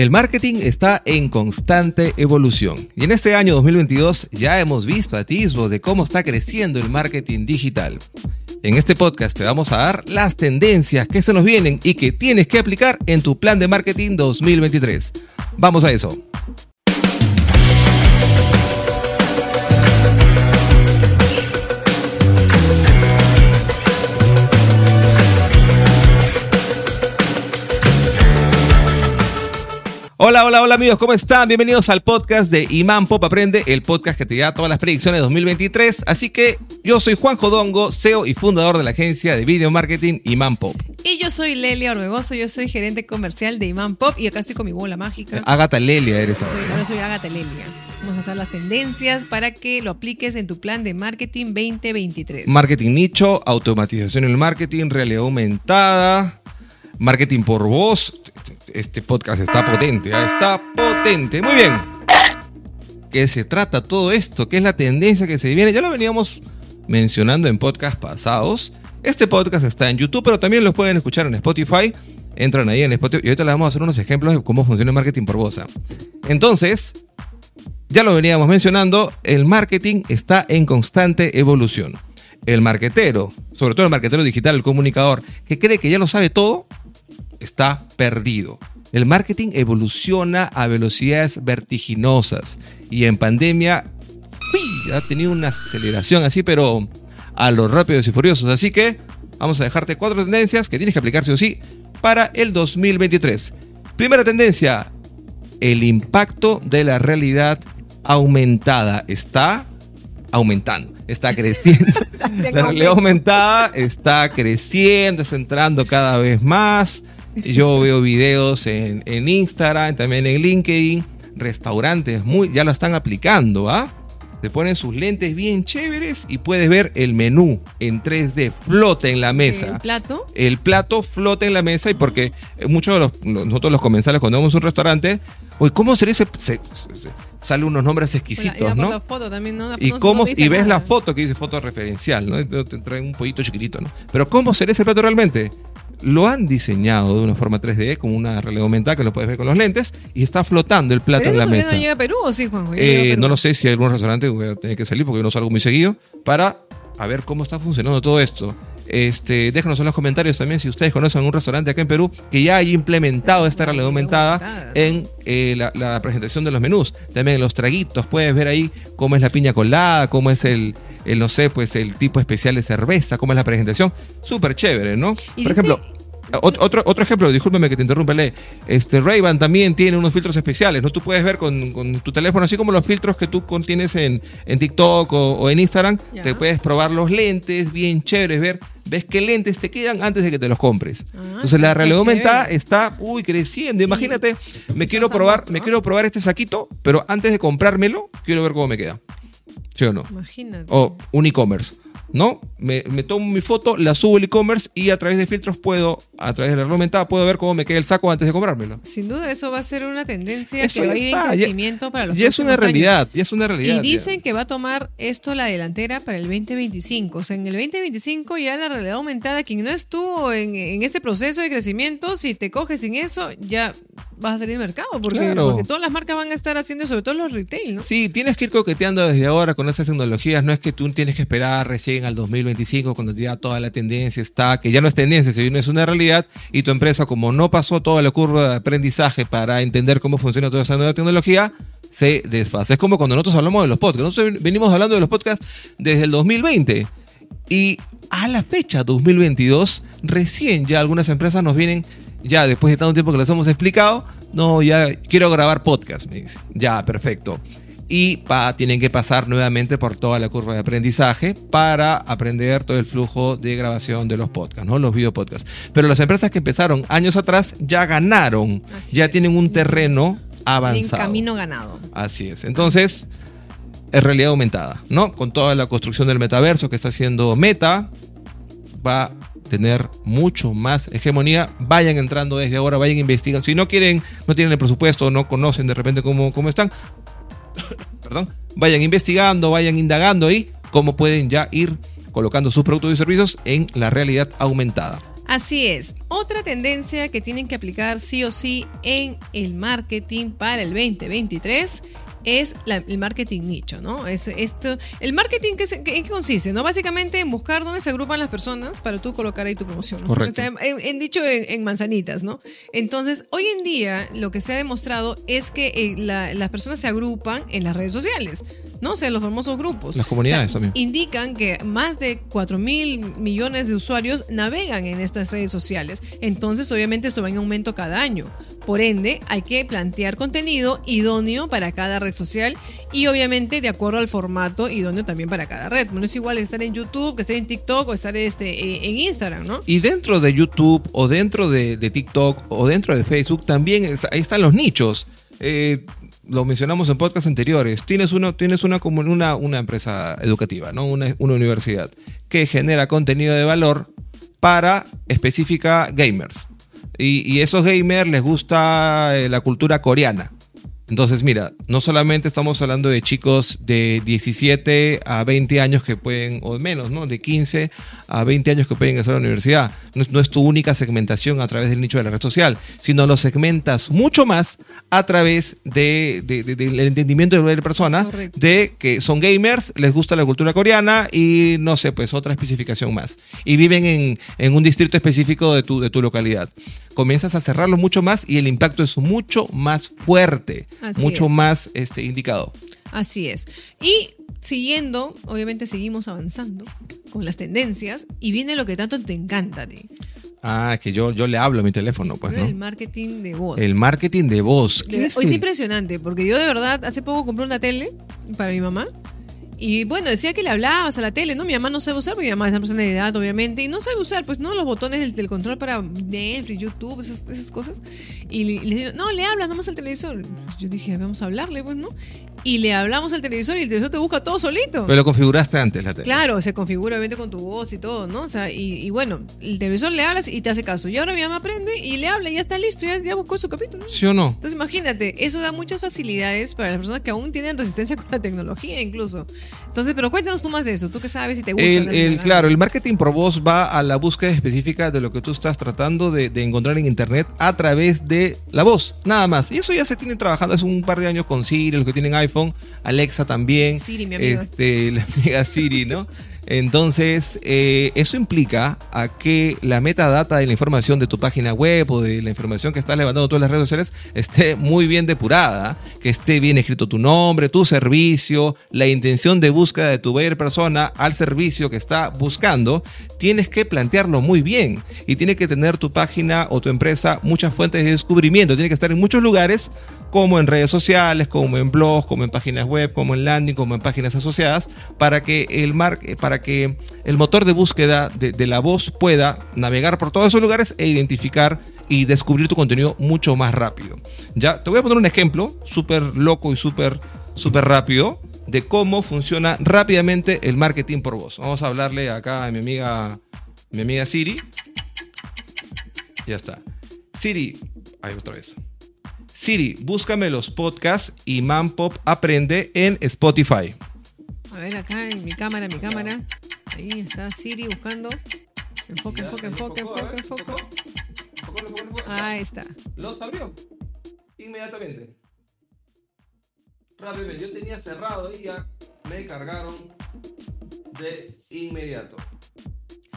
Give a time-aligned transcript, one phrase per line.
[0.00, 5.68] El marketing está en constante evolución y en este año 2022 ya hemos visto atisbo
[5.68, 7.98] de cómo está creciendo el marketing digital.
[8.62, 12.12] En este podcast te vamos a dar las tendencias que se nos vienen y que
[12.12, 15.12] tienes que aplicar en tu plan de marketing 2023.
[15.58, 16.16] Vamos a eso.
[30.22, 31.48] Hola, hola, hola amigos, ¿cómo están?
[31.48, 35.16] Bienvenidos al podcast de Imán Pop Aprende, el podcast que te da todas las predicciones
[35.18, 36.04] de 2023.
[36.06, 40.18] Así que yo soy Juan Jodongo, CEO y fundador de la agencia de video marketing
[40.24, 40.76] Imán Pop.
[41.04, 44.54] Y yo soy Lelia Orbegoso, yo soy gerente comercial de Imán Pop y acá estoy
[44.54, 45.40] con mi bola mágica.
[45.46, 46.54] Agatha Lelia eres ahora.
[46.54, 47.64] Soy, ahora soy Agatha Lelia.
[48.02, 52.46] Vamos a hacer las tendencias para que lo apliques en tu plan de marketing 2023.
[52.46, 56.42] Marketing nicho, automatización en el marketing, realidad aumentada,
[56.98, 58.20] marketing por voz.
[58.74, 60.26] Este podcast está potente, ¿ah?
[60.26, 61.42] está potente.
[61.42, 61.72] Muy bien.
[63.10, 64.48] ¿Qué se trata todo esto?
[64.48, 65.72] ¿Qué es la tendencia que se viene?
[65.72, 66.42] Ya lo veníamos
[66.86, 68.72] mencionando en podcasts pasados.
[69.02, 71.92] Este podcast está en YouTube, pero también lo pueden escuchar en Spotify.
[72.36, 74.90] Entran ahí en Spotify y ahorita les vamos a hacer unos ejemplos de cómo funciona
[74.90, 75.36] el marketing por.
[75.58, 75.66] ¿ah?
[76.28, 76.94] Entonces,
[77.88, 81.94] ya lo veníamos mencionando, el marketing está en constante evolución.
[82.46, 86.30] El marketero, sobre todo el marketero digital, el comunicador, que cree que ya lo sabe
[86.30, 86.66] todo,
[87.40, 88.58] está perdido.
[88.92, 92.58] El marketing evoluciona a velocidades vertiginosas
[92.90, 93.84] y en pandemia
[94.52, 96.88] uy, ha tenido una aceleración así, pero
[97.34, 98.48] a los rápidos y furiosos.
[98.50, 98.98] Así que
[99.38, 101.60] vamos a dejarte cuatro tendencias que tienes que aplicarse o sí
[102.00, 103.54] para el 2023.
[103.96, 104.86] Primera tendencia,
[105.60, 107.60] el impacto de la realidad
[108.04, 109.66] aumentada está
[110.32, 112.00] aumentando, está creciendo.
[112.18, 117.02] la realidad aumentada está creciendo, está entrando cada vez más.
[117.36, 121.04] Yo veo videos en, en, Instagram, también en LinkedIn,
[121.36, 123.92] restaurantes muy, ya lo están aplicando, ¿ah?
[124.40, 129.20] Te ponen sus lentes bien chéveres y puedes ver el menú en 3D, flota en
[129.20, 129.66] la mesa.
[129.66, 130.26] ¿El plato?
[130.34, 132.32] El plato flota en la mesa y porque
[132.66, 135.20] muchos de los, nosotros los comensales cuando vamos a un restaurante,
[135.58, 136.26] oye, ¿cómo sería ese...?
[136.32, 137.10] Se, se,
[137.40, 138.90] sale unos nombres exquisitos, la, ¿no?
[138.90, 139.74] La foto también, ¿no?
[139.78, 140.80] y, cómo, y ves nada.
[140.80, 142.64] la foto que dice foto referencial, ¿no?
[142.64, 143.90] Te traen un pollito chiquitito, ¿no?
[144.12, 145.50] Pero ¿cómo sería ese plato realmente?
[146.02, 149.36] Lo han diseñado de una forma 3D con una realidad aumentada que lo puedes ver
[149.36, 151.72] con los lentes y está flotando el plato ¿Pero en la mesa.
[151.72, 152.68] no llega a Perú o sí, Juan?
[152.76, 155.22] Eh, no lo sé si hay algún restaurante voy a tener que salir porque yo
[155.22, 156.58] no salgo muy seguido para
[156.98, 158.54] a ver cómo está funcionando todo esto.
[158.86, 162.42] Este, déjanos en los comentarios también si ustedes conocen un restaurante acá en Perú que
[162.42, 166.92] ya haya implementado esta realidad aumentada en eh, la, la, presentación de los menús.
[167.14, 170.74] También en los traguitos, puedes ver ahí cómo es la piña colada, cómo es el,
[171.12, 173.92] el no sé, pues el tipo especial de cerveza, cómo es la presentación.
[174.22, 175.14] Súper chévere, ¿no?
[175.42, 175.80] Por ejemplo...
[176.42, 178.32] Otro, otro ejemplo, discúlpeme que te interrumpa, Le.
[178.68, 180.90] Este, Ray-Ban también tiene unos filtros especiales, ¿no?
[180.90, 184.22] Tú puedes ver con, con, tu teléfono, así como los filtros que tú contienes en,
[184.46, 189.04] en TikTok o, o, en Instagram, te puedes probar los lentes, bien chéveres, ver, ves
[189.04, 191.06] qué lentes te quedan antes de que te los compres.
[191.14, 193.82] Ah, Entonces la realidad aumentada está, uy, creciendo.
[193.82, 194.36] Imagínate,
[194.74, 198.68] me quiero probar, me quiero probar este saquito, pero antes de comprármelo, quiero ver cómo
[198.68, 199.00] me queda.
[199.80, 200.04] ¿Sí o no?
[200.10, 200.66] Imagínate.
[200.68, 201.74] o un e-commerce.
[202.12, 202.40] ¿No?
[202.58, 205.98] Me, me, tomo mi foto, la subo al e-commerce y a través de filtros puedo,
[206.18, 208.80] a través de la herramienta, puedo ver cómo me queda el saco antes de comprármelo.
[208.82, 211.28] Sin duda, eso va a ser una tendencia Eso que va a ir en ya-
[211.28, 212.60] crecimiento para los Ya es una años.
[212.64, 213.74] realidad, ya es una realidad.
[213.74, 213.82] Y ya.
[213.82, 217.18] dicen que va a tomar esto la delantera para el 2025.
[217.18, 221.00] O sea, en el 2025 ya la realidad aumentada, quien no estuvo en, en este
[221.00, 223.72] proceso de crecimiento, si te coges sin eso, ya
[224.20, 224.88] vas a salir del mercado.
[225.00, 225.50] Porque, Claro.
[225.50, 227.80] porque todas las marcas van a estar haciendo, sobre todo los retail, ¿no?
[227.80, 230.44] Sí, tienes que ir coqueteando desde ahora con esas tecnologías.
[230.44, 234.20] No es que tú tienes que esperar recién al 2025 cuando ya toda la tendencia
[234.20, 236.26] está, que ya no es tendencia, sino es una realidad.
[236.52, 240.50] Y tu empresa, como no pasó toda la curva de aprendizaje para entender cómo funciona
[240.50, 241.52] toda esa nueva tecnología,
[241.90, 242.74] se desfasa.
[242.74, 244.04] Es como cuando nosotros hablamos de los podcasts.
[244.04, 245.44] Nosotros venimos hablando de los podcasts
[245.78, 246.86] desde el 2020.
[247.48, 247.78] Y
[248.10, 251.84] a la fecha 2022, recién ya algunas empresas nos vienen,
[252.22, 256.20] ya después de tanto tiempo que les hemos explicado, no, ya quiero grabar podcast, me
[256.22, 256.38] dice.
[256.54, 257.40] Ya, perfecto.
[257.88, 262.78] Y pa, tienen que pasar nuevamente por toda la curva de aprendizaje para aprender todo
[262.78, 264.78] el flujo de grabación de los podcasts, ¿no?
[264.78, 265.50] Los video podcasts.
[265.72, 269.10] Pero las empresas que empezaron años atrás ya ganaron, Así ya es.
[269.10, 271.02] tienen un terreno En avanzado.
[271.02, 271.80] camino ganado.
[271.92, 272.44] Así es.
[272.44, 273.08] Entonces,
[273.90, 275.12] es realidad aumentada, ¿no?
[275.12, 277.90] Con toda la construcción del metaverso que está haciendo Meta,
[278.86, 279.10] va
[279.50, 281.50] tener mucho más hegemonía.
[281.58, 283.44] Vayan entrando desde ahora, vayan investigando.
[283.44, 286.72] Si no quieren, no tienen el presupuesto, no conocen de repente cómo, cómo están,
[288.02, 291.76] perdón, vayan investigando, vayan indagando ahí cómo pueden ya ir
[292.12, 294.98] colocando sus productos y servicios en la realidad aumentada.
[295.26, 295.94] Así es.
[296.08, 301.84] Otra tendencia que tienen que aplicar sí o sí en el marketing para el 2023
[302.24, 304.06] es el marketing nicho, ¿no?
[304.06, 306.62] Es esto, el marketing ¿qué, en qué consiste, ¿no?
[306.62, 310.02] Básicamente en buscar dónde se agrupan las personas para tú colocar ahí tu promoción.
[310.06, 310.42] Correcto.
[310.60, 312.40] en, dicho en, manzanitas, ¿no?
[312.72, 316.88] Entonces, hoy en día lo que se ha demostrado es que eh, las personas se
[316.88, 318.44] agrupan en las redes sociales.
[318.80, 318.92] ¿no?
[318.92, 319.96] O sea, los famosos grupos.
[319.96, 320.72] Las comunidades también.
[320.74, 326.02] Indican que más de 4 mil millones de usuarios navegan en estas redes sociales.
[326.20, 328.30] Entonces, obviamente, esto va en aumento cada año.
[328.70, 332.56] Por ende, hay que plantear contenido idóneo para cada red social
[332.92, 335.90] y obviamente de acuerdo al formato idóneo también para cada red.
[335.90, 338.96] No es igual estar en YouTube que estar en TikTok o estar este, eh, en
[338.96, 339.58] Instagram, ¿no?
[339.66, 344.40] Y dentro de YouTube o dentro de, TikTok o dentro de Facebook también ahí están
[344.40, 345.08] los nichos.
[345.40, 345.84] Eh,
[346.28, 350.84] lo mencionamos en podcast anteriores, tienes, uno, tienes una, una, una empresa educativa, ¿no?
[350.84, 351.90] una, una universidad
[352.28, 353.92] que genera contenido de valor
[354.38, 356.46] para específica gamers.
[357.00, 360.30] Y, y esos gamers les gusta eh, la cultura coreana.
[360.90, 366.40] Entonces, mira, no solamente estamos hablando de chicos de 17 a 20 años que pueden,
[366.42, 367.06] o menos, ¿no?
[367.06, 367.70] De 15
[368.08, 369.70] a 20 años que pueden ingresar a la universidad.
[369.94, 373.16] No es, tu única segmentación a través del nicho de la red social, sino lo
[373.16, 374.58] segmentas mucho más
[374.90, 380.24] a través de, del entendimiento de la persona de que son gamers, les gusta la
[380.24, 383.16] cultura coreana y no sé, pues otra especificación más.
[383.44, 386.48] Y viven en, en un distrito específico de tu, de tu localidad
[387.00, 390.66] comienzas a cerrarlo mucho más y el impacto es mucho más fuerte,
[390.98, 392.52] mucho más este, indicado.
[392.92, 393.46] Así es.
[393.80, 394.10] Y
[394.42, 396.66] siguiendo, obviamente seguimos avanzando
[397.10, 399.88] con las tendencias y viene lo que tanto te encanta a ti.
[400.42, 402.44] Ah, que yo, yo le hablo a mi teléfono, pues, ¿no?
[402.44, 403.58] El marketing de voz.
[403.58, 404.82] El marketing de voz.
[404.82, 407.94] ¿Qué es Hoy es impresionante, porque yo de verdad hace poco compré una tele
[408.36, 408.86] para mi mamá
[409.62, 411.44] y bueno, decía que le hablabas a la tele, ¿no?
[411.44, 413.68] Mi mamá no sabe usar, porque mi mamá es una persona de edad, obviamente, y
[413.68, 414.54] no sabe usar, pues, ¿no?
[414.54, 417.82] Los botones del, control para Netflix, YouTube, esas, esas cosas.
[418.30, 420.22] Y le, le no, le habla nomás al televisor.
[420.58, 421.90] Yo dije, vamos a hablarle, pues, ¿no?
[422.42, 424.86] Y le hablamos al televisor y el televisor te busca todo solito.
[424.86, 426.04] Pero lo configuraste antes la tele.
[426.04, 428.22] Claro, se configura obviamente con tu voz y todo, ¿no?
[428.22, 430.88] O sea, y, bueno, el televisor le hablas y te hace caso.
[430.88, 433.38] Y ahora mi mamá aprende y le habla y ya está listo, ya, ya buscó
[433.38, 433.88] su capítulo.
[433.88, 434.28] ¿Sí o no?
[434.28, 438.20] Entonces imagínate, eso da muchas facilidades para las personas que aún tienen resistencia con la
[438.20, 439.26] tecnología incluso.
[439.66, 441.68] Entonces, pero cuéntanos tú más de eso, tú qué sabes y te gusta.
[441.68, 445.30] El, claro, el marketing por voz va a la búsqueda específica de lo que tú
[445.30, 449.52] estás tratando de, de encontrar en Internet a través de la voz, nada más.
[449.52, 451.92] Y eso ya se tiene trabajando hace un par de años con Siri, los que
[451.92, 452.29] tienen iPhone,
[452.84, 453.78] Alexa también.
[453.78, 454.42] Siri, mi amiga.
[454.42, 456.06] Este, la amiga Siri, ¿no?
[456.50, 461.88] Entonces, eh, eso implica a que la metadata de la información de tu página web
[461.90, 465.78] o de la información que estás levantando todas las redes sociales esté muy bien depurada,
[466.02, 470.36] que esté bien escrito tu nombre, tu servicio, la intención de búsqueda de tu buyer
[470.36, 472.82] persona al servicio que está buscando.
[473.20, 477.54] Tienes que plantearlo muy bien y tiene que tener tu página o tu empresa muchas
[477.54, 478.56] fuentes de descubrimiento.
[478.56, 479.70] Tiene que estar en muchos lugares
[480.10, 483.74] como en redes sociales, como en blogs, como en páginas web, como en landing, como
[483.74, 484.68] en páginas asociadas,
[484.98, 485.74] para que el,
[486.18, 490.74] para que el motor de búsqueda de, la voz pueda navegar por todos esos lugares
[490.78, 493.96] e identificar y descubrir tu contenido mucho más rápido.
[494.34, 497.00] Ya, te voy a poner un ejemplo súper loco y súper
[497.34, 501.38] súper rápido de cómo funciona rápidamente el marketing por voz.
[501.38, 503.18] Vamos a hablarle acá a mi amiga,
[503.70, 504.36] mi amiga Siri.
[506.26, 506.58] Ya está.
[507.14, 507.58] Siri,
[508.02, 508.56] ahí otra vez.
[509.40, 513.74] Siri, búscame los podcasts y Manpop aprende en Spotify.
[514.52, 516.10] A ver, acá en mi cámara, mi cámara.
[516.76, 518.10] Ahí está Siri buscando.
[518.88, 520.52] Enfoque, enfoque, enfoque, enfoque, enfoque.
[522.06, 522.66] Ahí está.
[522.96, 523.54] Los abrió.
[524.36, 525.16] Inmediatamente.
[526.98, 527.42] Rápidamente.
[527.42, 528.68] Yo tenía cerrado y ya
[529.08, 529.74] me cargaron
[530.98, 532.16] de inmediato.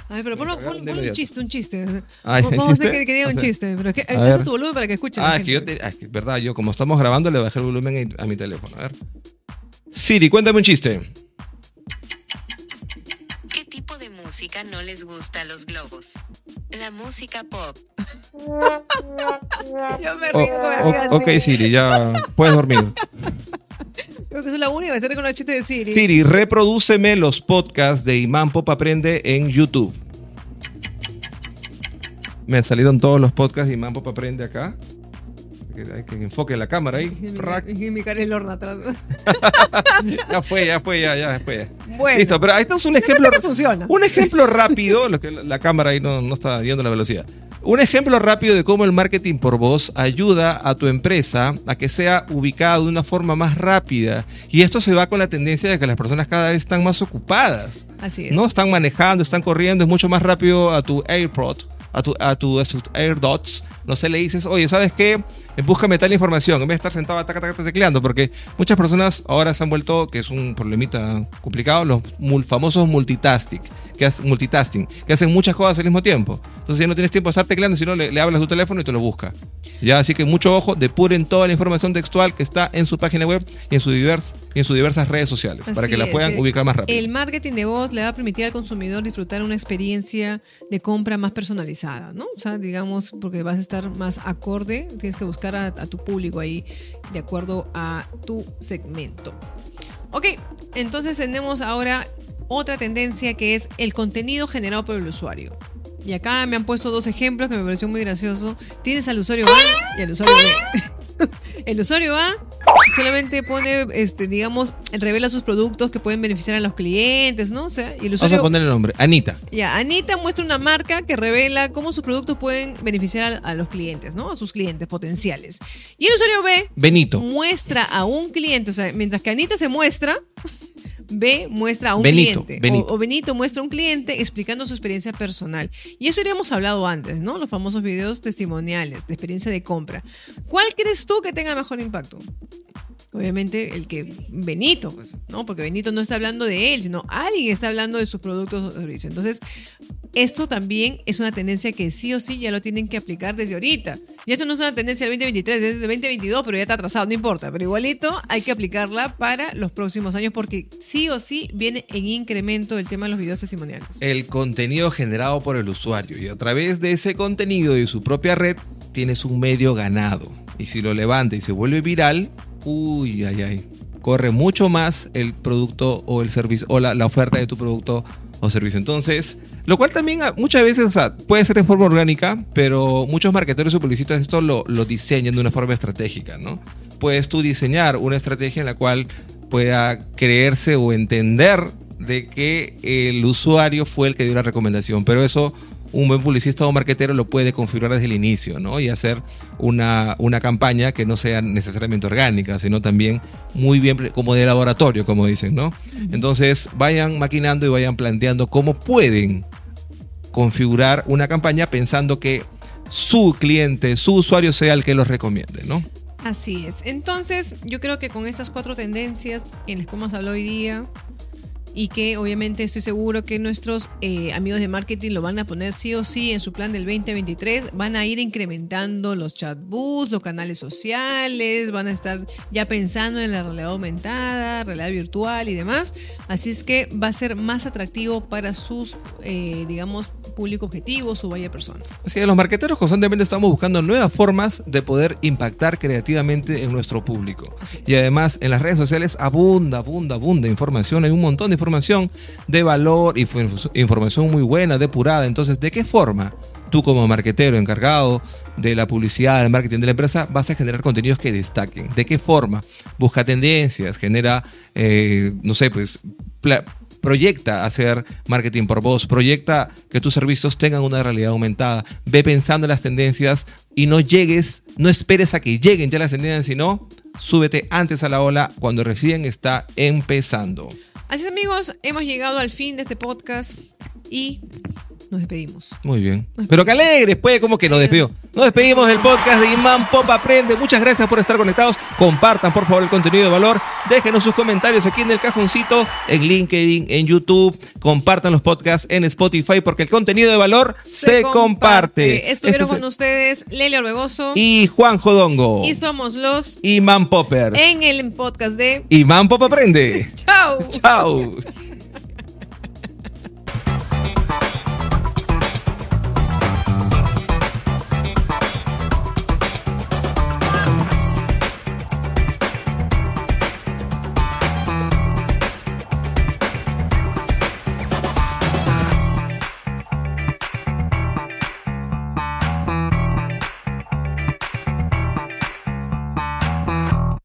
[0.09, 1.85] A ver, pero pon, un chiste, un chiste.
[2.23, 3.75] Vamos a hacer que, diga un chiste.
[3.75, 5.23] Pero es que tu volumen para que escuchen.
[5.25, 7.65] Ah, es que yo, te, es que, verdad, yo como estamos grabando le bajé el
[7.65, 8.75] volumen a mi teléfono.
[8.77, 8.91] A ver.
[9.91, 11.01] Siri, cuéntame un chiste.
[13.53, 16.13] ¿Qué tipo de música no les gusta a los globos?
[16.79, 17.77] La música pop.
[20.01, 22.93] yo me río oh, Ok, Siri, ya puedes dormir.
[24.33, 25.93] Creo que es la única, hacer con el chiste de Siri.
[25.93, 29.93] Siri, reprodúceme los podcasts de Imán Pop Aprende en YouTube.
[32.47, 34.75] Me salieron todos los podcasts de Imán Pop Aprende acá.
[35.95, 37.15] Hay que enfoque la cámara ahí.
[37.67, 38.79] Y mi, cara el horno atrás.
[40.31, 41.67] ya fue, ya fue, ya, ya fue.
[41.95, 42.17] Bueno.
[42.17, 43.29] Listo, pero ahí está un ejemplo.
[43.39, 43.85] funciona.
[43.87, 47.23] Un ejemplo rápido, lo que la cámara ahí no, no está dando la velocidad.
[47.65, 51.87] Un ejemplo rápido de cómo el marketing por voz ayuda a tu empresa a que
[51.87, 54.25] sea ubicado de una forma más rápida.
[54.49, 57.01] Y esto se va con la tendencia de que las personas cada vez están más
[57.01, 57.85] ocupadas.
[58.01, 58.33] Así es.
[58.33, 61.57] No están manejando, están corriendo, es mucho más rápido a tu AirPod
[61.93, 65.23] a tu, a tu, a AirDots, no sé, le dices, oye, ¿sabes qué?
[65.65, 69.53] Búscame tal información, en vez de estar sentado taca, taca, tecleando, porque muchas personas ahora
[69.53, 73.61] se han vuelto, que es un problemita complicado, los mul- famosos multitasking,
[73.95, 76.41] que hacen, multitasking, que hacen muchas cosas al mismo tiempo.
[76.57, 78.83] Entonces ya no tienes tiempo de estar tecleando, sino le, le hablas tu teléfono y
[78.83, 79.31] te lo busca.
[79.81, 83.27] Ya, así que mucho ojo, depuren toda la información textual que está en su página
[83.27, 86.09] web y en, su divers, y en sus diversas redes sociales, para Así que la
[86.09, 86.97] puedan ubicar más rápido.
[86.97, 90.41] El marketing de voz le va a permitir al consumidor disfrutar una experiencia
[90.71, 92.25] de compra más personalizada, ¿no?
[92.35, 95.97] O sea, digamos, porque vas a estar más acorde, tienes que buscar a, a tu
[95.97, 96.65] público ahí
[97.11, 99.33] de acuerdo a tu segmento.
[100.11, 100.27] Ok,
[100.75, 102.07] entonces tenemos ahora
[102.47, 105.57] otra tendencia que es el contenido generado por el usuario.
[106.05, 108.57] Y acá me han puesto dos ejemplos que me pareció muy gracioso.
[108.83, 110.81] Tienes al usuario A y al usuario B.
[111.65, 112.35] el usuario A
[112.95, 117.65] solamente pone, este, digamos, revela sus productos que pueden beneficiar a los clientes, ¿no?
[117.65, 119.37] O sea, y el Vamos a usuario ponerle el nombre, Anita.
[119.51, 123.67] ya, Anita muestra una marca que revela cómo sus productos pueden beneficiar a, a los
[123.67, 124.31] clientes, ¿no?
[124.31, 125.59] A sus clientes potenciales.
[125.97, 127.19] Y el usuario B Benito.
[127.19, 130.15] muestra a un cliente, o sea, mientras que Anita se muestra,
[131.19, 132.59] B muestra a un Benito, cliente.
[132.67, 132.87] Benito.
[132.87, 135.69] O, o Benito muestra a un cliente explicando su experiencia personal.
[135.99, 137.37] Y eso ya hemos hablado antes, ¿no?
[137.37, 140.03] Los famosos videos testimoniales de experiencia de compra.
[140.47, 142.19] ¿Cuál crees tú que tenga mejor impacto?
[143.13, 145.45] Obviamente el que Benito, pues, ¿no?
[145.45, 148.79] Porque Benito no está hablando de él, sino alguien está hablando de sus productos o
[148.79, 149.11] servicios.
[149.11, 149.39] Entonces,
[150.13, 153.55] esto también es una tendencia que sí o sí ya lo tienen que aplicar desde
[153.55, 153.97] ahorita.
[154.25, 157.05] Y esto no es una tendencia del 2023, es del 2022, pero ya está atrasado,
[157.07, 157.51] no importa.
[157.51, 162.05] Pero igualito hay que aplicarla para los próximos años porque sí o sí viene en
[162.05, 163.87] incremento el tema de los videos testimoniales.
[164.01, 168.35] El contenido generado por el usuario y a través de ese contenido y su propia
[168.35, 168.57] red
[168.91, 170.31] tienes un medio ganado.
[170.59, 172.29] Y si lo levanta y se vuelve viral,
[172.65, 173.67] uy, ay, ay,
[174.01, 178.05] corre mucho más el producto o el servicio o la, la oferta de tu producto
[178.43, 178.77] o servicio.
[178.77, 183.31] Entonces, lo cual también ah, muchas veces, o puede ser de forma orgánica, pero muchos
[183.31, 186.59] marqueteros y publicistas esto lo, lo diseñan de una forma estratégica, ¿no?
[186.99, 189.07] Puedes tú diseñar una estrategia en la cual
[189.49, 191.61] pueda creerse o entender
[191.99, 195.53] de que el usuario fue el que dio la recomendación, pero eso
[195.93, 198.79] un buen publicista o marquetero lo puede configurar desde el inicio, ¿no?
[198.79, 199.21] Y hacer
[199.59, 203.21] una, una campaña que no sea necesariamente orgánica, sino también
[203.53, 205.71] muy bien, como de laboratorio, como dicen, ¿no?
[206.11, 209.45] Entonces, vayan maquinando y vayan planteando cómo pueden
[210.31, 212.43] configurar una campaña pensando que
[212.89, 215.83] su cliente, su usuario sea el que los recomiende, ¿no?
[216.23, 216.83] Así es.
[216.85, 220.85] Entonces, yo creo que con estas cuatro tendencias en las que hemos hablado hoy día,
[221.73, 225.73] y que obviamente estoy seguro que nuestros eh, amigos de marketing lo van a poner
[225.73, 230.21] sí o sí en su plan del 2023, van a ir incrementando los chatbots, los
[230.21, 232.19] canales sociales, van a estar
[232.51, 235.93] ya pensando en la realidad aumentada, realidad virtual y demás.
[236.27, 241.29] Así es que va a ser más atractivo para sus, eh, digamos, público objetivo, su
[241.29, 241.81] vaya persona.
[242.05, 247.03] Así que los marqueteros constantemente estamos buscando nuevas formas de poder impactar creativamente en nuestro
[247.03, 247.55] público.
[247.61, 247.79] Es.
[247.85, 251.05] Y además en las redes sociales abunda, abunda, abunda información.
[251.05, 252.09] Hay un montón de información
[252.47, 253.27] de valor y
[253.73, 255.25] información muy buena, depurada.
[255.25, 256.33] Entonces, ¿de qué forma
[256.69, 258.21] tú como marquetero encargado
[258.57, 261.89] de la publicidad, del marketing de la empresa, vas a generar contenidos que destaquen?
[261.95, 262.63] ¿De qué forma?
[262.97, 264.43] Busca tendencias, genera,
[264.75, 265.99] eh, no sé, pues...
[267.03, 272.65] proyecta hacer marketing por voz, proyecta que tus servicios tengan una realidad aumentada, ve pensando
[272.65, 273.45] en las tendencias
[273.75, 276.87] y no llegues, no esperes a que lleguen ya las tendencias, sino
[277.19, 280.69] súbete antes a la ola cuando recién está empezando.
[281.09, 283.59] Así es amigos, hemos llegado al fin de este podcast
[284.09, 284.39] y
[285.11, 285.75] nos despedimos.
[285.83, 286.25] Muy bien.
[286.47, 288.11] Pero que alegres, pues, como que nos despedió.
[288.35, 290.55] Nos despedimos del podcast de Imán Pop Aprende.
[290.55, 291.75] Muchas gracias por estar conectados.
[291.99, 293.61] Compartan, por favor, el contenido de valor.
[293.89, 297.55] Déjenos sus comentarios aquí en el cajoncito, en LinkedIn, en YouTube.
[297.79, 302.31] Compartan los podcasts en Spotify porque el contenido de valor se, comparte.
[302.31, 305.63] Estuvieron Este es con ustedes Lele Orbegoso Y Juan Jodongo.
[305.63, 307.55] y somos los Imán Popper.
[307.55, 310.09] en el podcast de Imán Pop Aprende.
[310.25, 310.57] Chao.
[310.71, 311.31] Chao.